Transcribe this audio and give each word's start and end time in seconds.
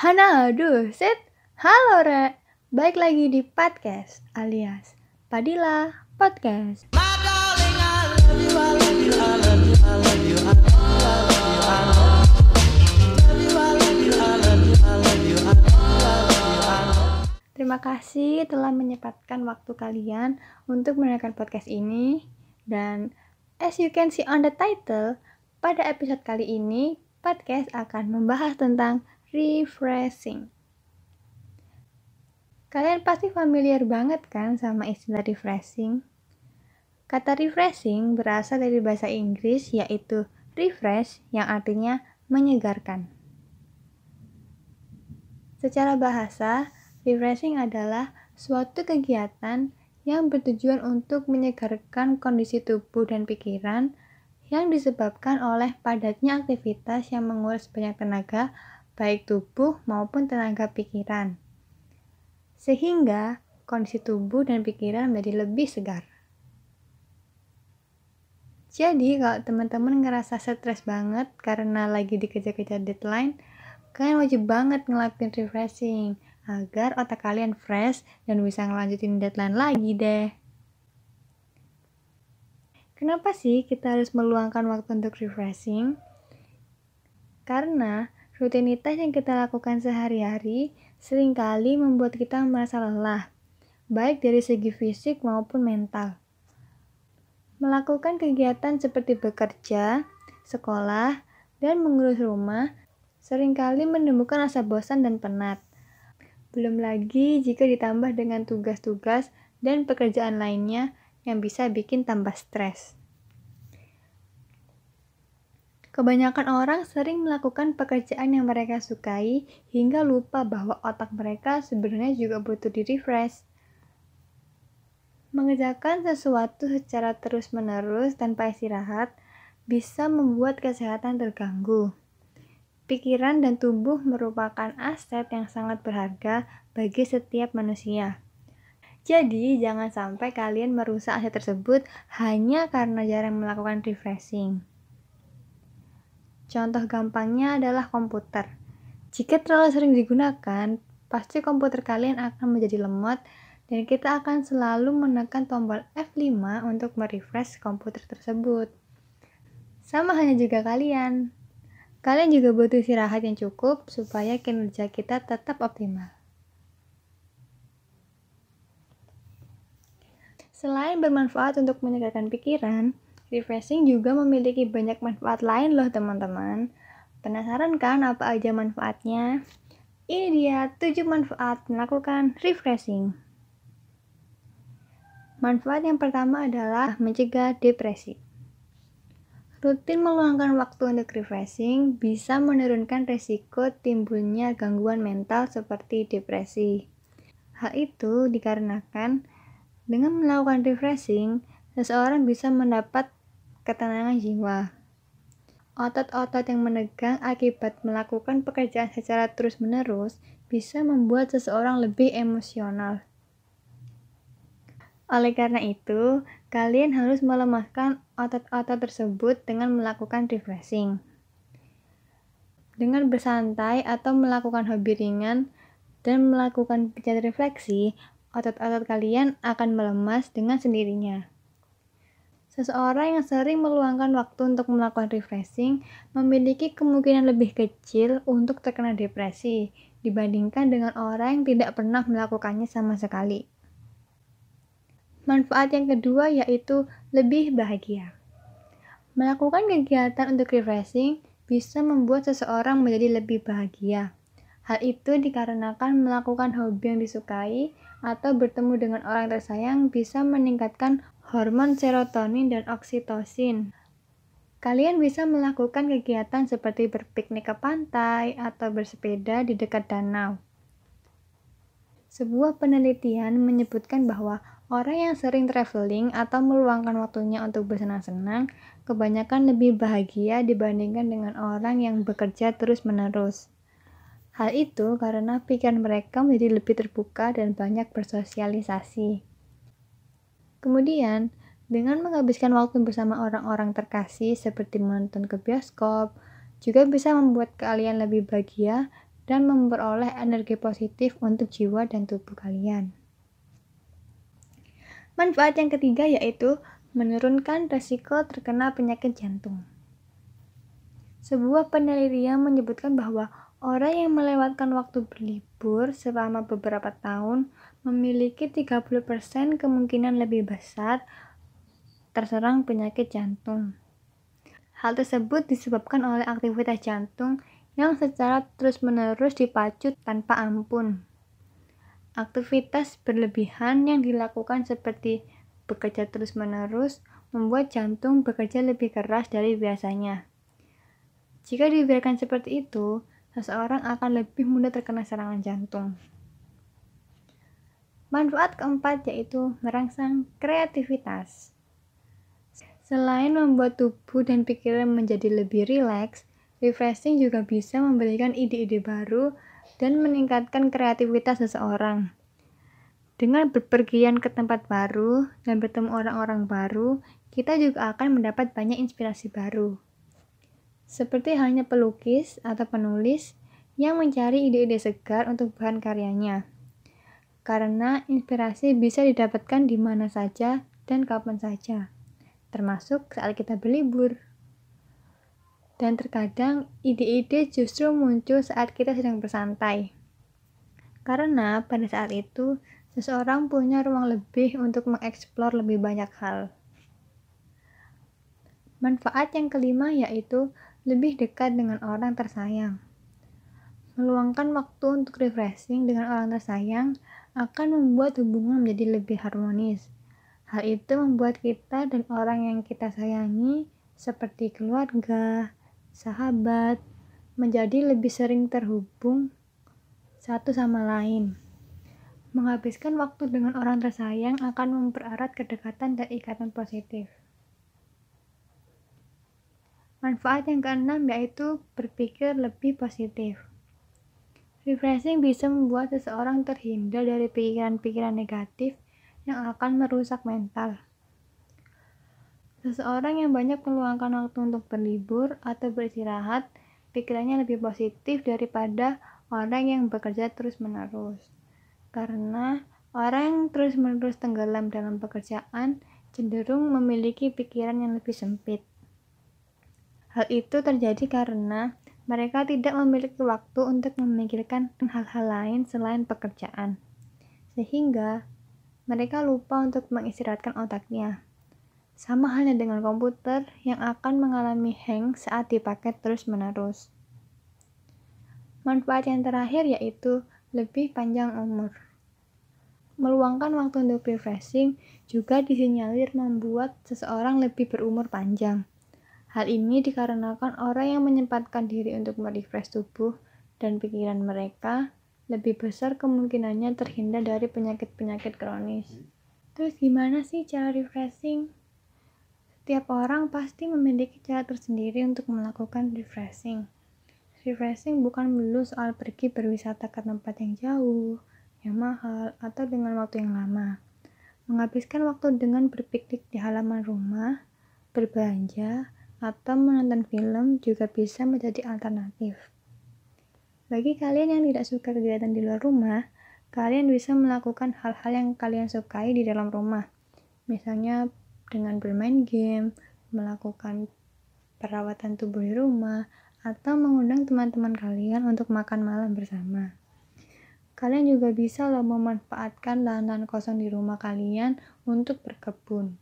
Hana, 0.00 0.48
aduh, 0.48 0.88
set. 0.96 1.28
Halo, 1.60 2.00
Re. 2.08 2.32
Baik 2.72 2.96
lagi 2.96 3.28
di 3.28 3.44
podcast 3.44 4.24
alias 4.32 4.96
Padilla 5.28 5.92
Podcast. 6.16 6.88
Terima 17.52 17.76
kasih 17.84 18.48
telah 18.48 18.72
menyempatkan 18.72 19.44
waktu 19.44 19.76
kalian 19.76 20.40
untuk 20.64 20.96
mendengarkan 20.96 21.36
podcast 21.36 21.68
ini 21.68 22.24
dan 22.64 23.12
as 23.60 23.76
you 23.76 23.92
can 23.92 24.08
see 24.08 24.24
on 24.24 24.40
the 24.40 24.52
title, 24.56 25.20
pada 25.60 25.84
episode 25.84 26.24
kali 26.24 26.48
ini 26.56 26.96
podcast 27.20 27.68
akan 27.76 28.08
membahas 28.08 28.56
tentang 28.56 29.04
refreshing. 29.30 30.50
Kalian 32.70 33.02
pasti 33.02 33.30
familiar 33.30 33.82
banget 33.86 34.26
kan 34.26 34.58
sama 34.58 34.90
istilah 34.90 35.22
refreshing? 35.22 36.02
Kata 37.06 37.34
refreshing 37.38 38.14
berasal 38.14 38.62
dari 38.62 38.78
bahasa 38.78 39.10
Inggris 39.10 39.74
yaitu 39.74 40.26
refresh 40.54 41.22
yang 41.30 41.46
artinya 41.46 42.02
menyegarkan. 42.30 43.10
Secara 45.58 45.98
bahasa, 45.98 46.70
refreshing 47.06 47.58
adalah 47.58 48.14
suatu 48.38 48.82
kegiatan 48.82 49.70
yang 50.06 50.26
bertujuan 50.26 50.82
untuk 50.82 51.30
menyegarkan 51.30 52.18
kondisi 52.18 52.58
tubuh 52.58 53.06
dan 53.06 53.26
pikiran 53.26 53.94
yang 54.50 54.70
disebabkan 54.74 55.38
oleh 55.38 55.78
padatnya 55.86 56.42
aktivitas 56.42 57.14
yang 57.14 57.30
menguras 57.30 57.70
banyak 57.70 57.94
tenaga, 57.94 58.50
baik 59.00 59.24
tubuh 59.24 59.80
maupun 59.88 60.28
tenaga 60.28 60.68
pikiran. 60.68 61.40
Sehingga 62.60 63.40
kondisi 63.64 63.96
tubuh 63.96 64.44
dan 64.44 64.60
pikiran 64.60 65.08
menjadi 65.08 65.48
lebih 65.48 65.64
segar. 65.64 66.04
Jadi, 68.68 69.16
kalau 69.16 69.40
teman-teman 69.40 70.04
ngerasa 70.04 70.36
stres 70.36 70.84
banget 70.84 71.32
karena 71.40 71.88
lagi 71.88 72.20
dikejar-kejar 72.20 72.84
deadline, 72.84 73.40
kalian 73.96 74.20
wajib 74.20 74.44
banget 74.44 74.84
ngelakuin 74.84 75.32
refreshing 75.32 76.20
agar 76.46 76.94
otak 77.00 77.24
kalian 77.24 77.56
fresh 77.56 78.04
dan 78.28 78.44
bisa 78.44 78.68
ngelanjutin 78.68 79.18
deadline 79.18 79.56
lagi 79.56 79.90
deh. 79.96 80.28
Kenapa 82.94 83.32
sih 83.32 83.64
kita 83.64 83.96
harus 83.96 84.12
meluangkan 84.12 84.68
waktu 84.68 85.00
untuk 85.00 85.16
refreshing? 85.18 85.96
Karena 87.48 88.12
rutinitas 88.40 88.96
yang 88.96 89.12
kita 89.12 89.36
lakukan 89.36 89.84
sehari-hari 89.84 90.72
sering 90.96 91.36
kali 91.36 91.76
membuat 91.76 92.16
kita 92.16 92.40
merasa 92.48 92.80
lelah, 92.80 93.28
baik 93.92 94.24
dari 94.24 94.40
segi 94.40 94.72
fisik 94.72 95.20
maupun 95.20 95.60
mental. 95.60 96.16
Melakukan 97.60 98.16
kegiatan 98.16 98.80
seperti 98.80 99.20
bekerja, 99.20 100.08
sekolah, 100.48 101.20
dan 101.60 101.84
mengurus 101.84 102.16
rumah 102.16 102.72
sering 103.20 103.52
kali 103.52 103.84
menemukan 103.84 104.48
rasa 104.48 104.64
bosan 104.64 105.04
dan 105.04 105.20
penat. 105.20 105.60
Belum 106.56 106.80
lagi 106.80 107.44
jika 107.44 107.68
ditambah 107.68 108.16
dengan 108.16 108.48
tugas-tugas 108.48 109.28
dan 109.60 109.84
pekerjaan 109.84 110.40
lainnya 110.40 110.96
yang 111.28 111.44
bisa 111.44 111.68
bikin 111.68 112.08
tambah 112.08 112.32
stres. 112.32 112.99
Kebanyakan 115.90 116.46
orang 116.46 116.80
sering 116.86 117.26
melakukan 117.26 117.74
pekerjaan 117.74 118.30
yang 118.30 118.46
mereka 118.46 118.78
sukai 118.78 119.42
hingga 119.74 120.06
lupa 120.06 120.46
bahwa 120.46 120.78
otak 120.86 121.10
mereka 121.10 121.66
sebenarnya 121.66 122.14
juga 122.14 122.38
butuh 122.38 122.70
di-refresh. 122.70 123.42
Mengerjakan 125.34 126.06
sesuatu 126.06 126.70
secara 126.70 127.18
terus-menerus 127.18 128.14
tanpa 128.14 128.54
istirahat 128.54 129.10
bisa 129.66 130.06
membuat 130.06 130.62
kesehatan 130.62 131.18
terganggu. 131.18 131.90
Pikiran 132.86 133.42
dan 133.42 133.58
tubuh 133.58 133.98
merupakan 133.98 134.70
aset 134.78 135.26
yang 135.30 135.50
sangat 135.50 135.82
berharga 135.82 136.46
bagi 136.70 137.02
setiap 137.02 137.50
manusia. 137.50 138.22
Jadi, 139.02 139.58
jangan 139.58 139.90
sampai 139.90 140.30
kalian 140.30 140.70
merusak 140.70 141.18
aset 141.18 141.34
tersebut 141.34 141.82
hanya 142.18 142.70
karena 142.70 143.02
jarang 143.02 143.42
melakukan 143.42 143.82
refreshing. 143.82 144.69
Contoh 146.50 146.82
gampangnya 146.90 147.62
adalah 147.62 147.86
komputer. 147.86 148.50
Jika 149.14 149.38
terlalu 149.38 149.70
sering 149.70 149.92
digunakan, 149.94 150.82
pasti 151.06 151.38
komputer 151.38 151.86
kalian 151.86 152.18
akan 152.18 152.58
menjadi 152.58 152.82
lemot 152.82 153.22
dan 153.70 153.86
kita 153.86 154.18
akan 154.18 154.42
selalu 154.42 154.90
menekan 154.90 155.46
tombol 155.46 155.86
F5 155.94 156.26
untuk 156.66 156.98
merefresh 156.98 157.62
komputer 157.62 158.02
tersebut. 158.02 158.66
Sama 159.86 160.18
hanya 160.18 160.34
juga 160.34 160.66
kalian. 160.66 161.30
Kalian 162.02 162.34
juga 162.34 162.50
butuh 162.50 162.82
istirahat 162.82 163.22
yang 163.22 163.38
cukup 163.38 163.86
supaya 163.86 164.34
kinerja 164.42 164.90
kita 164.90 165.22
tetap 165.22 165.62
optimal. 165.62 166.10
Selain 170.50 170.98
bermanfaat 170.98 171.62
untuk 171.62 171.78
menyegarkan 171.78 172.26
pikiran, 172.26 172.92
refreshing 173.30 173.86
juga 173.86 174.12
memiliki 174.12 174.66
banyak 174.66 174.98
manfaat 175.00 175.40
lain 175.40 175.78
loh 175.78 175.86
teman-teman. 175.88 176.74
Penasaran 177.22 177.78
kan 177.78 178.02
apa 178.02 178.26
aja 178.34 178.50
manfaatnya? 178.50 179.46
Ini 180.10 180.28
dia 180.34 180.74
7 180.74 181.06
manfaat 181.06 181.62
melakukan 181.70 182.34
refreshing. 182.42 183.14
Manfaat 185.38 185.86
yang 185.86 185.96
pertama 185.96 186.50
adalah 186.50 186.98
mencegah 186.98 187.56
depresi. 187.56 188.18
Rutin 189.60 190.00
meluangkan 190.00 190.56
waktu 190.56 190.96
untuk 190.96 191.12
refreshing 191.14 192.00
bisa 192.00 192.40
menurunkan 192.40 193.04
resiko 193.04 193.68
timbulnya 193.70 194.56
gangguan 194.56 195.04
mental 195.04 195.52
seperti 195.52 196.08
depresi. 196.08 196.88
Hal 197.60 197.76
itu 197.76 198.32
dikarenakan 198.32 199.28
dengan 199.84 200.12
melakukan 200.16 200.64
refreshing, 200.64 201.44
seseorang 201.76 202.24
bisa 202.24 202.48
mendapat 202.48 203.12
ketenangan 203.64 204.16
jiwa. 204.16 204.72
Otot-otot 205.80 206.44
yang 206.44 206.60
menegang 206.60 207.16
akibat 207.24 207.80
melakukan 207.86 208.44
pekerjaan 208.44 208.92
secara 208.92 209.32
terus-menerus 209.32 210.20
bisa 210.50 210.84
membuat 210.84 211.32
seseorang 211.32 211.80
lebih 211.80 212.12
emosional. 212.12 213.00
Oleh 215.10 215.34
karena 215.34 215.58
itu, 215.58 216.22
kalian 216.54 216.94
harus 216.94 217.18
melemahkan 217.18 217.98
otot-otot 218.14 218.78
tersebut 218.78 219.42
dengan 219.42 219.74
melakukan 219.74 220.30
refreshing. 220.30 221.02
Dengan 222.78 223.10
bersantai 223.10 223.82
atau 223.82 224.14
melakukan 224.14 224.70
hobi 224.70 224.94
ringan 224.94 225.50
dan 226.06 226.30
melakukan 226.30 226.94
pijat 226.94 227.26
refleksi, 227.26 227.98
otot-otot 228.30 228.86
kalian 228.86 229.34
akan 229.42 229.74
melemas 229.74 230.30
dengan 230.30 230.62
sendirinya. 230.62 231.39
Seseorang 232.50 233.14
yang 233.14 233.22
sering 233.22 233.62
meluangkan 233.62 234.10
waktu 234.10 234.54
untuk 234.54 234.66
melakukan 234.74 235.06
refreshing 235.14 235.86
memiliki 236.10 236.74
kemungkinan 236.74 237.30
lebih 237.30 237.54
kecil 237.54 238.26
untuk 238.26 238.58
terkena 238.58 238.90
depresi 238.90 239.70
dibandingkan 240.02 240.66
dengan 240.66 240.90
orang 240.98 241.40
yang 241.40 241.44
tidak 241.46 241.78
pernah 241.78 242.02
melakukannya 242.02 242.66
sama 242.66 242.98
sekali. 242.98 243.46
Manfaat 245.30 245.70
yang 245.70 245.86
kedua 245.86 246.26
yaitu 246.26 246.90
lebih 247.14 247.54
bahagia. 247.54 248.18
Melakukan 249.14 249.70
kegiatan 249.70 250.34
untuk 250.34 250.50
refreshing 250.50 251.22
bisa 251.46 251.86
membuat 251.86 252.26
seseorang 252.26 252.82
menjadi 252.82 253.22
lebih 253.22 253.46
bahagia. 253.46 254.10
Hal 254.66 254.82
itu 254.82 255.18
dikarenakan 255.18 256.02
melakukan 256.02 256.54
hobi 256.58 256.94
yang 256.94 257.00
disukai 257.02 257.74
atau 258.02 258.34
bertemu 258.34 258.74
dengan 258.78 259.00
orang 259.06 259.30
tersayang 259.30 259.90
bisa 259.90 260.22
meningkatkan 260.26 261.02
hormon 261.30 261.78
serotonin 261.78 262.50
dan 262.50 262.66
oksitosin. 262.66 263.70
Kalian 264.58 264.98
bisa 264.98 265.22
melakukan 265.30 265.86
kegiatan 265.86 266.50
seperti 266.50 266.90
berpiknik 266.90 267.46
ke 267.46 267.54
pantai 267.54 268.34
atau 268.34 268.74
bersepeda 268.74 269.46
di 269.46 269.54
dekat 269.54 269.86
danau. 269.86 270.42
Sebuah 272.10 272.58
penelitian 272.58 273.38
menyebutkan 273.46 274.10
bahwa 274.10 274.42
orang 274.74 275.06
yang 275.06 275.14
sering 275.14 275.46
traveling 275.46 276.10
atau 276.10 276.42
meluangkan 276.42 276.98
waktunya 276.98 277.46
untuk 277.46 277.70
bersenang-senang 277.70 278.50
kebanyakan 278.82 279.54
lebih 279.54 279.78
bahagia 279.78 280.42
dibandingkan 280.42 281.06
dengan 281.06 281.38
orang 281.38 281.78
yang 281.78 282.02
bekerja 282.02 282.58
terus-menerus. 282.58 283.46
Hal 284.34 284.50
itu 284.50 284.98
karena 284.98 285.38
pikiran 285.46 285.78
mereka 285.78 286.26
menjadi 286.26 286.58
lebih 286.58 286.74
terbuka 286.74 287.30
dan 287.30 287.54
banyak 287.54 287.86
bersosialisasi. 287.94 289.29
Kemudian, 290.60 291.32
dengan 291.72 292.04
menghabiskan 292.04 292.52
waktu 292.52 292.84
bersama 292.84 293.24
orang-orang 293.24 293.72
terkasih 293.72 294.36
seperti 294.36 294.80
menonton 294.80 295.24
ke 295.24 295.40
bioskop, 295.40 296.12
juga 296.60 296.84
bisa 296.84 297.16
membuat 297.16 297.56
kalian 297.56 297.96
lebih 297.96 298.28
bahagia 298.28 298.92
dan 299.24 299.48
memperoleh 299.48 300.12
energi 300.20 300.60
positif 300.60 301.16
untuk 301.24 301.48
jiwa 301.48 301.88
dan 301.88 302.04
tubuh 302.04 302.36
kalian. 302.36 302.92
Manfaat 305.16 305.56
yang 305.56 305.72
ketiga 305.72 306.04
yaitu 306.04 306.60
menurunkan 306.92 307.70
resiko 307.70 308.20
terkena 308.26 308.74
penyakit 308.74 309.14
jantung. 309.14 309.62
Sebuah 311.22 311.70
penelitian 311.70 312.42
menyebutkan 312.42 312.98
bahwa 312.98 313.30
orang 313.60 313.92
yang 313.92 314.12
melewatkan 314.16 314.72
waktu 314.72 315.04
berlibur 315.04 315.92
selama 315.92 316.48
beberapa 316.48 316.96
tahun 316.96 317.52
memiliki 317.84 318.48
30% 318.48 319.60
kemungkinan 319.60 320.16
lebih 320.16 320.48
besar 320.48 321.04
terserang 322.16 322.64
penyakit 322.64 323.12
jantung. 323.12 323.76
Hal 324.80 324.96
tersebut 324.96 325.44
disebabkan 325.44 326.00
oleh 326.08 326.24
aktivitas 326.24 326.80
jantung 326.80 327.44
yang 327.76 328.00
secara 328.00 328.48
terus-menerus 328.56 329.36
dipacu 329.36 329.92
tanpa 330.08 330.40
ampun. 330.40 331.04
Aktivitas 332.16 332.96
berlebihan 333.04 333.86
yang 333.86 334.00
dilakukan 334.00 334.64
seperti 334.64 335.22
bekerja 335.68 336.08
terus-menerus 336.08 337.04
membuat 337.30 337.70
jantung 337.70 338.26
bekerja 338.26 338.64
lebih 338.64 338.90
keras 338.90 339.30
dari 339.30 339.54
biasanya. 339.54 340.26
Jika 341.46 341.70
dibiarkan 341.70 342.18
seperti 342.18 342.66
itu, 342.66 343.06
seseorang 343.34 343.82
akan 343.86 344.22
lebih 344.22 344.42
mudah 344.46 344.74
terkena 344.74 345.06
serangan 345.06 345.40
jantung. 345.42 345.94
Manfaat 348.10 348.58
keempat 348.58 349.06
yaitu 349.06 349.54
merangsang 349.62 350.26
kreativitas. 350.42 351.54
Selain 352.82 353.30
membuat 353.30 353.78
tubuh 353.78 354.26
dan 354.26 354.42
pikiran 354.42 354.90
menjadi 354.90 355.30
lebih 355.30 355.70
rileks, 355.70 356.26
refreshing 356.58 357.22
juga 357.22 357.46
bisa 357.46 357.78
memberikan 357.78 358.34
ide-ide 358.34 358.82
baru 358.82 359.30
dan 359.78 360.02
meningkatkan 360.02 360.74
kreativitas 360.74 361.38
seseorang. 361.38 362.10
Dengan 363.14 363.52
berpergian 363.52 364.18
ke 364.18 364.32
tempat 364.32 364.66
baru 364.66 365.30
dan 365.46 365.62
bertemu 365.62 365.92
orang-orang 365.92 366.48
baru, 366.50 366.98
kita 367.30 367.60
juga 367.62 367.94
akan 367.94 368.18
mendapat 368.18 368.50
banyak 368.56 368.80
inspirasi 368.80 369.30
baru. 369.30 369.78
Seperti 370.90 371.38
halnya 371.38 371.62
pelukis 371.62 372.42
atau 372.42 372.66
penulis 372.66 373.38
yang 373.78 374.02
mencari 374.02 374.50
ide-ide 374.50 374.74
segar 374.74 375.30
untuk 375.30 375.54
bahan 375.54 375.78
karyanya. 375.78 376.50
Karena 377.46 378.02
inspirasi 378.10 378.74
bisa 378.74 379.06
didapatkan 379.06 379.70
di 379.70 379.78
mana 379.78 380.10
saja 380.10 380.66
dan 380.90 381.06
kapan 381.06 381.38
saja, 381.38 381.94
termasuk 382.50 383.06
saat 383.14 383.38
kita 383.38 383.54
berlibur. 383.54 384.18
Dan 385.78 385.94
terkadang 385.94 386.66
ide-ide 386.82 387.46
justru 387.46 387.94
muncul 387.94 388.42
saat 388.42 388.74
kita 388.74 388.90
sedang 388.98 389.22
bersantai. 389.22 389.94
Karena 391.06 391.62
pada 391.70 391.86
saat 391.86 392.10
itu 392.10 392.58
seseorang 392.98 393.46
punya 393.46 393.86
ruang 393.86 394.10
lebih 394.10 394.58
untuk 394.58 394.90
mengeksplor 394.90 395.54
lebih 395.54 395.78
banyak 395.78 396.10
hal. 396.18 396.50
Manfaat 398.82 399.32
yang 399.38 399.46
kelima 399.46 399.94
yaitu 399.94 400.50
lebih 400.88 401.20
dekat 401.20 401.52
dengan 401.52 401.76
orang 401.84 402.16
tersayang. 402.16 402.80
Meluangkan 404.00 404.56
waktu 404.56 405.04
untuk 405.04 405.20
refreshing 405.20 405.84
dengan 405.84 406.08
orang 406.08 406.32
tersayang 406.32 406.96
akan 407.36 407.66
membuat 407.76 408.16
hubungan 408.16 408.64
menjadi 408.64 408.96
lebih 408.96 409.20
harmonis. 409.20 409.92
Hal 410.48 410.64
itu 410.66 410.96
membuat 410.96 411.38
kita 411.38 411.86
dan 411.86 412.02
orang 412.10 412.48
yang 412.48 412.58
kita 412.64 412.90
sayangi, 412.90 413.68
seperti 413.94 414.50
keluarga, 414.50 415.52
sahabat, 415.92 416.80
menjadi 417.36 417.92
lebih 417.92 418.10
sering 418.10 418.48
terhubung 418.48 419.30
satu 420.20 420.50
sama 420.52 420.84
lain. 420.84 421.36
Menghabiskan 422.32 422.96
waktu 422.96 423.28
dengan 423.28 423.58
orang 423.58 423.84
tersayang 423.84 424.40
akan 424.40 424.68
mempererat 424.74 425.36
kedekatan 425.36 426.00
dan 426.00 426.08
ikatan 426.08 426.50
positif. 426.54 427.10
Manfaat 430.00 430.48
yang 430.48 430.64
keenam 430.64 431.04
yaitu 431.08 431.60
berpikir 431.76 432.32
lebih 432.32 432.76
positif. 432.76 433.36
Refreshing 434.64 435.20
bisa 435.20 435.48
membuat 435.48 435.92
seseorang 435.92 436.44
terhindar 436.44 437.04
dari 437.04 437.28
pikiran-pikiran 437.28 438.16
negatif 438.16 438.76
yang 439.24 439.44
akan 439.48 439.80
merusak 439.80 440.24
mental. 440.24 440.80
Seseorang 442.60 443.20
yang 443.24 443.32
banyak 443.32 443.60
meluangkan 443.64 444.12
waktu 444.24 444.38
untuk 444.52 444.68
berlibur 444.68 445.40
atau 445.40 445.72
beristirahat, 445.72 446.48
pikirannya 446.92 447.44
lebih 447.44 447.60
positif 447.60 448.20
daripada 448.24 449.00
orang 449.32 449.64
yang 449.70 449.82
bekerja 449.88 450.28
terus-menerus 450.32 451.20
karena 451.90 452.62
orang 452.94 453.22
yang 453.22 453.38
terus-menerus 453.50 454.18
tenggelam 454.18 454.70
dalam 454.70 455.02
pekerjaan 455.02 455.82
cenderung 456.14 456.70
memiliki 456.70 457.30
pikiran 457.30 457.82
yang 457.82 457.92
lebih 457.98 458.14
sempit. 458.14 458.62
Hal 460.10 460.26
itu 460.26 460.58
terjadi 460.58 461.06
karena 461.06 461.78
mereka 462.10 462.42
tidak 462.42 462.74
memiliki 462.74 463.22
waktu 463.22 463.62
untuk 463.62 463.94
memikirkan 463.94 464.74
hal-hal 464.82 465.26
lain 465.30 465.62
selain 465.70 466.02
pekerjaan, 466.02 466.82
sehingga 467.54 468.26
mereka 468.90 469.22
lupa 469.22 469.62
untuk 469.62 469.86
mengistirahatkan 469.94 470.58
otaknya. 470.58 471.22
Sama 471.94 472.34
halnya 472.34 472.58
dengan 472.58 472.82
komputer 472.82 473.46
yang 473.62 473.78
akan 473.78 474.18
mengalami 474.18 474.74
hang 474.74 475.14
saat 475.14 475.46
dipakai 475.46 475.94
terus-menerus. 475.94 476.90
Manfaat 478.66 479.06
yang 479.06 479.22
terakhir 479.22 479.62
yaitu 479.70 480.26
lebih 480.50 480.90
panjang 480.90 481.30
umur. 481.38 481.70
Meluangkan 482.98 483.54
waktu 483.54 483.86
untuk 483.86 484.10
refreshing 484.10 484.74
juga 485.06 485.38
disinyalir 485.38 486.10
membuat 486.18 486.74
seseorang 486.82 487.38
lebih 487.38 487.70
berumur 487.70 488.10
panjang. 488.10 488.66
Hal 489.30 489.46
ini 489.46 489.78
dikarenakan 489.78 490.58
orang 490.58 490.98
yang 490.98 491.02
menyempatkan 491.06 491.70
diri 491.70 491.94
untuk 491.94 492.18
merefresh 492.18 492.74
tubuh 492.74 493.14
dan 493.62 493.78
pikiran 493.78 494.18
mereka 494.18 494.90
lebih 495.30 495.54
besar 495.54 495.94
kemungkinannya 495.94 496.74
terhindar 496.74 497.22
dari 497.22 497.46
penyakit-penyakit 497.46 498.34
kronis. 498.34 498.90
Terus 499.54 499.78
gimana 499.78 500.26
sih 500.26 500.42
cara 500.42 500.74
refreshing? 500.74 501.46
Setiap 502.58 502.90
orang 502.90 503.30
pasti 503.30 503.70
memiliki 503.70 504.18
cara 504.18 504.42
tersendiri 504.42 505.06
untuk 505.06 505.30
melakukan 505.30 505.94
refreshing. 505.94 506.66
Refreshing 507.46 508.02
bukan 508.02 508.34
melulu 508.34 508.66
soal 508.66 508.98
pergi 508.98 509.30
berwisata 509.30 509.88
ke 509.94 510.02
tempat 510.02 510.42
yang 510.42 510.52
jauh, 510.58 511.22
yang 511.62 511.78
mahal, 511.78 512.34
atau 512.42 512.66
dengan 512.66 512.98
waktu 512.98 513.22
yang 513.22 513.32
lama. 513.32 513.78
Menghabiskan 514.50 515.06
waktu 515.06 515.38
dengan 515.38 515.70
berpiknik 515.70 516.26
di 516.34 516.42
halaman 516.42 516.82
rumah, 516.82 517.46
berbelanja, 517.94 518.90
atau 519.20 519.54
menonton 519.54 520.02
film 520.08 520.58
juga 520.64 520.88
bisa 520.88 521.28
menjadi 521.28 521.68
alternatif. 521.68 522.36
Bagi 523.68 523.94
kalian 523.94 524.34
yang 524.34 524.42
tidak 524.50 524.64
suka 524.66 524.90
kegiatan 524.96 525.30
di 525.30 525.44
luar 525.44 525.62
rumah, 525.62 526.08
kalian 526.50 526.90
bisa 526.90 527.14
melakukan 527.14 527.76
hal-hal 527.78 528.10
yang 528.10 528.28
kalian 528.34 528.66
sukai 528.66 529.14
di 529.14 529.22
dalam 529.22 529.52
rumah. 529.52 529.86
Misalnya 530.50 531.06
dengan 531.52 531.78
bermain 531.78 532.26
game, 532.26 532.74
melakukan 533.14 533.86
perawatan 534.58 535.14
tubuh 535.14 535.44
di 535.44 535.54
rumah, 535.54 536.10
atau 536.40 536.72
mengundang 536.72 537.28
teman-teman 537.28 537.76
kalian 537.76 538.24
untuk 538.24 538.48
makan 538.48 538.80
malam 538.80 539.12
bersama. 539.12 539.76
Kalian 540.72 541.12
juga 541.12 541.36
bisa 541.36 541.68
loh 541.68 541.84
memanfaatkan 541.84 542.80
lahan-lahan 542.80 543.28
kosong 543.28 543.60
di 543.60 543.68
rumah 543.68 544.00
kalian 544.00 544.56
untuk 544.88 545.20
berkebun. 545.20 545.99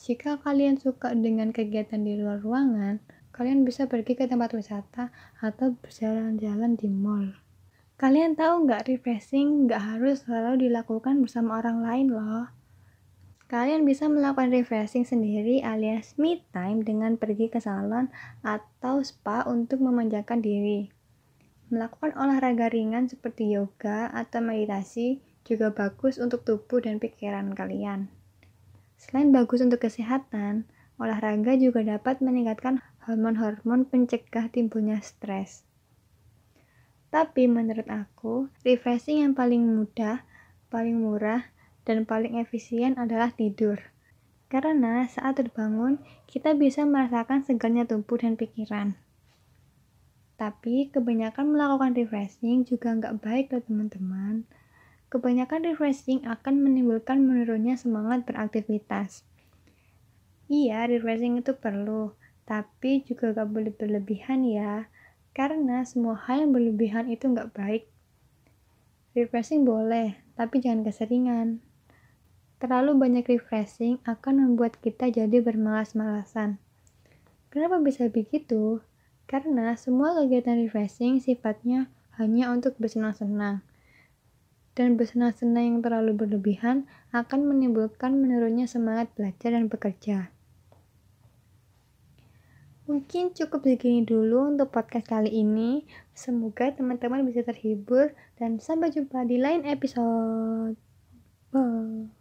Jika 0.00 0.40
kalian 0.40 0.80
suka 0.80 1.12
dengan 1.12 1.52
kegiatan 1.52 2.00
di 2.00 2.16
luar 2.16 2.40
ruangan, 2.40 3.04
kalian 3.36 3.68
bisa 3.68 3.84
pergi 3.84 4.16
ke 4.16 4.24
tempat 4.24 4.56
wisata 4.56 5.12
atau 5.44 5.76
berjalan-jalan 5.76 6.72
di 6.72 6.88
mall. 6.88 7.36
Kalian 8.00 8.32
tahu 8.32 8.64
nggak 8.64 8.88
refreshing 8.88 9.68
nggak 9.68 9.76
harus 9.76 10.24
selalu 10.24 10.72
dilakukan 10.72 11.20
bersama 11.20 11.60
orang 11.60 11.84
lain 11.84 12.16
loh. 12.16 12.48
Kalian 13.52 13.84
bisa 13.84 14.08
melakukan 14.08 14.48
refreshing 14.48 15.04
sendiri 15.04 15.60
alias 15.60 16.16
me 16.16 16.48
time 16.48 16.80
dengan 16.80 17.20
pergi 17.20 17.52
ke 17.52 17.60
salon 17.60 18.08
atau 18.40 19.04
spa 19.04 19.44
untuk 19.44 19.84
memanjakan 19.84 20.40
diri. 20.40 20.88
Melakukan 21.68 22.16
olahraga 22.16 22.72
ringan 22.72 23.04
seperti 23.04 23.52
yoga 23.52 24.08
atau 24.16 24.40
meditasi 24.40 25.20
juga 25.44 25.68
bagus 25.76 26.16
untuk 26.16 26.40
tubuh 26.48 26.80
dan 26.80 26.96
pikiran 26.96 27.52
kalian. 27.52 28.08
Selain 29.00 29.32
bagus 29.32 29.64
untuk 29.64 29.80
kesehatan, 29.80 30.68
olahraga 31.00 31.56
juga 31.56 31.80
dapat 31.80 32.20
meningkatkan 32.20 32.84
hormon-hormon 33.08 33.88
pencegah 33.88 34.52
timbulnya 34.52 35.00
stres. 35.00 35.64
Tapi 37.08 37.48
menurut 37.48 37.88
aku, 37.88 38.52
refreshing 38.60 39.24
yang 39.24 39.32
paling 39.32 39.64
mudah, 39.64 40.20
paling 40.68 41.00
murah, 41.00 41.48
dan 41.88 42.04
paling 42.04 42.36
efisien 42.36 43.00
adalah 43.00 43.32
tidur. 43.32 43.80
Karena 44.52 45.08
saat 45.08 45.40
terbangun, 45.40 45.96
kita 46.28 46.52
bisa 46.52 46.84
merasakan 46.84 47.40
segarnya 47.40 47.88
tubuh 47.88 48.20
dan 48.20 48.36
pikiran. 48.36 49.00
Tapi 50.36 50.92
kebanyakan 50.92 51.56
melakukan 51.56 51.96
refreshing 51.96 52.68
juga 52.68 52.92
nggak 52.92 53.16
baik 53.24 53.46
loh 53.56 53.64
teman-teman. 53.64 54.44
Kebanyakan 55.10 55.66
refreshing 55.66 56.22
akan 56.22 56.62
menimbulkan 56.62 57.18
menurunnya 57.18 57.74
semangat 57.74 58.22
beraktivitas. 58.22 59.26
Iya, 60.46 60.86
refreshing 60.86 61.42
itu 61.42 61.50
perlu, 61.58 62.14
tapi 62.46 63.02
juga 63.02 63.34
gak 63.34 63.50
boleh 63.50 63.74
berlebihan 63.74 64.46
ya, 64.46 64.86
karena 65.34 65.82
semua 65.82 66.14
hal 66.14 66.46
yang 66.46 66.52
berlebihan 66.54 67.10
itu 67.10 67.26
nggak 67.26 67.50
baik. 67.54 67.90
Refreshing 69.18 69.66
boleh, 69.66 70.14
tapi 70.38 70.62
jangan 70.62 70.86
keseringan. 70.86 71.58
Terlalu 72.62 72.94
banyak 72.94 73.26
refreshing 73.26 73.98
akan 74.06 74.46
membuat 74.46 74.78
kita 74.78 75.10
jadi 75.10 75.42
bermalas-malasan. 75.42 76.62
Kenapa 77.50 77.82
bisa 77.82 78.06
begitu? 78.06 78.78
Karena 79.26 79.74
semua 79.74 80.14
kegiatan 80.14 80.54
refreshing 80.62 81.18
sifatnya 81.18 81.90
hanya 82.14 82.54
untuk 82.54 82.78
bersenang-senang. 82.78 83.66
Dan 84.80 84.96
bersenang-senang 84.96 85.76
yang 85.76 85.78
terlalu 85.84 86.24
berlebihan 86.24 86.88
akan 87.12 87.52
menimbulkan 87.52 88.16
menurunnya 88.16 88.64
semangat 88.64 89.12
belajar 89.12 89.52
dan 89.52 89.68
bekerja. 89.68 90.32
Mungkin 92.88 93.36
cukup 93.36 93.60
segini 93.60 94.08
dulu 94.08 94.56
untuk 94.56 94.72
podcast 94.72 95.04
kali 95.04 95.28
ini. 95.28 95.84
Semoga 96.16 96.72
teman-teman 96.72 97.28
bisa 97.28 97.44
terhibur 97.44 98.16
dan 98.40 98.56
sampai 98.56 98.88
jumpa 98.88 99.28
di 99.28 99.36
lain 99.36 99.68
episode. 99.68 100.80
Bye. 101.52 102.19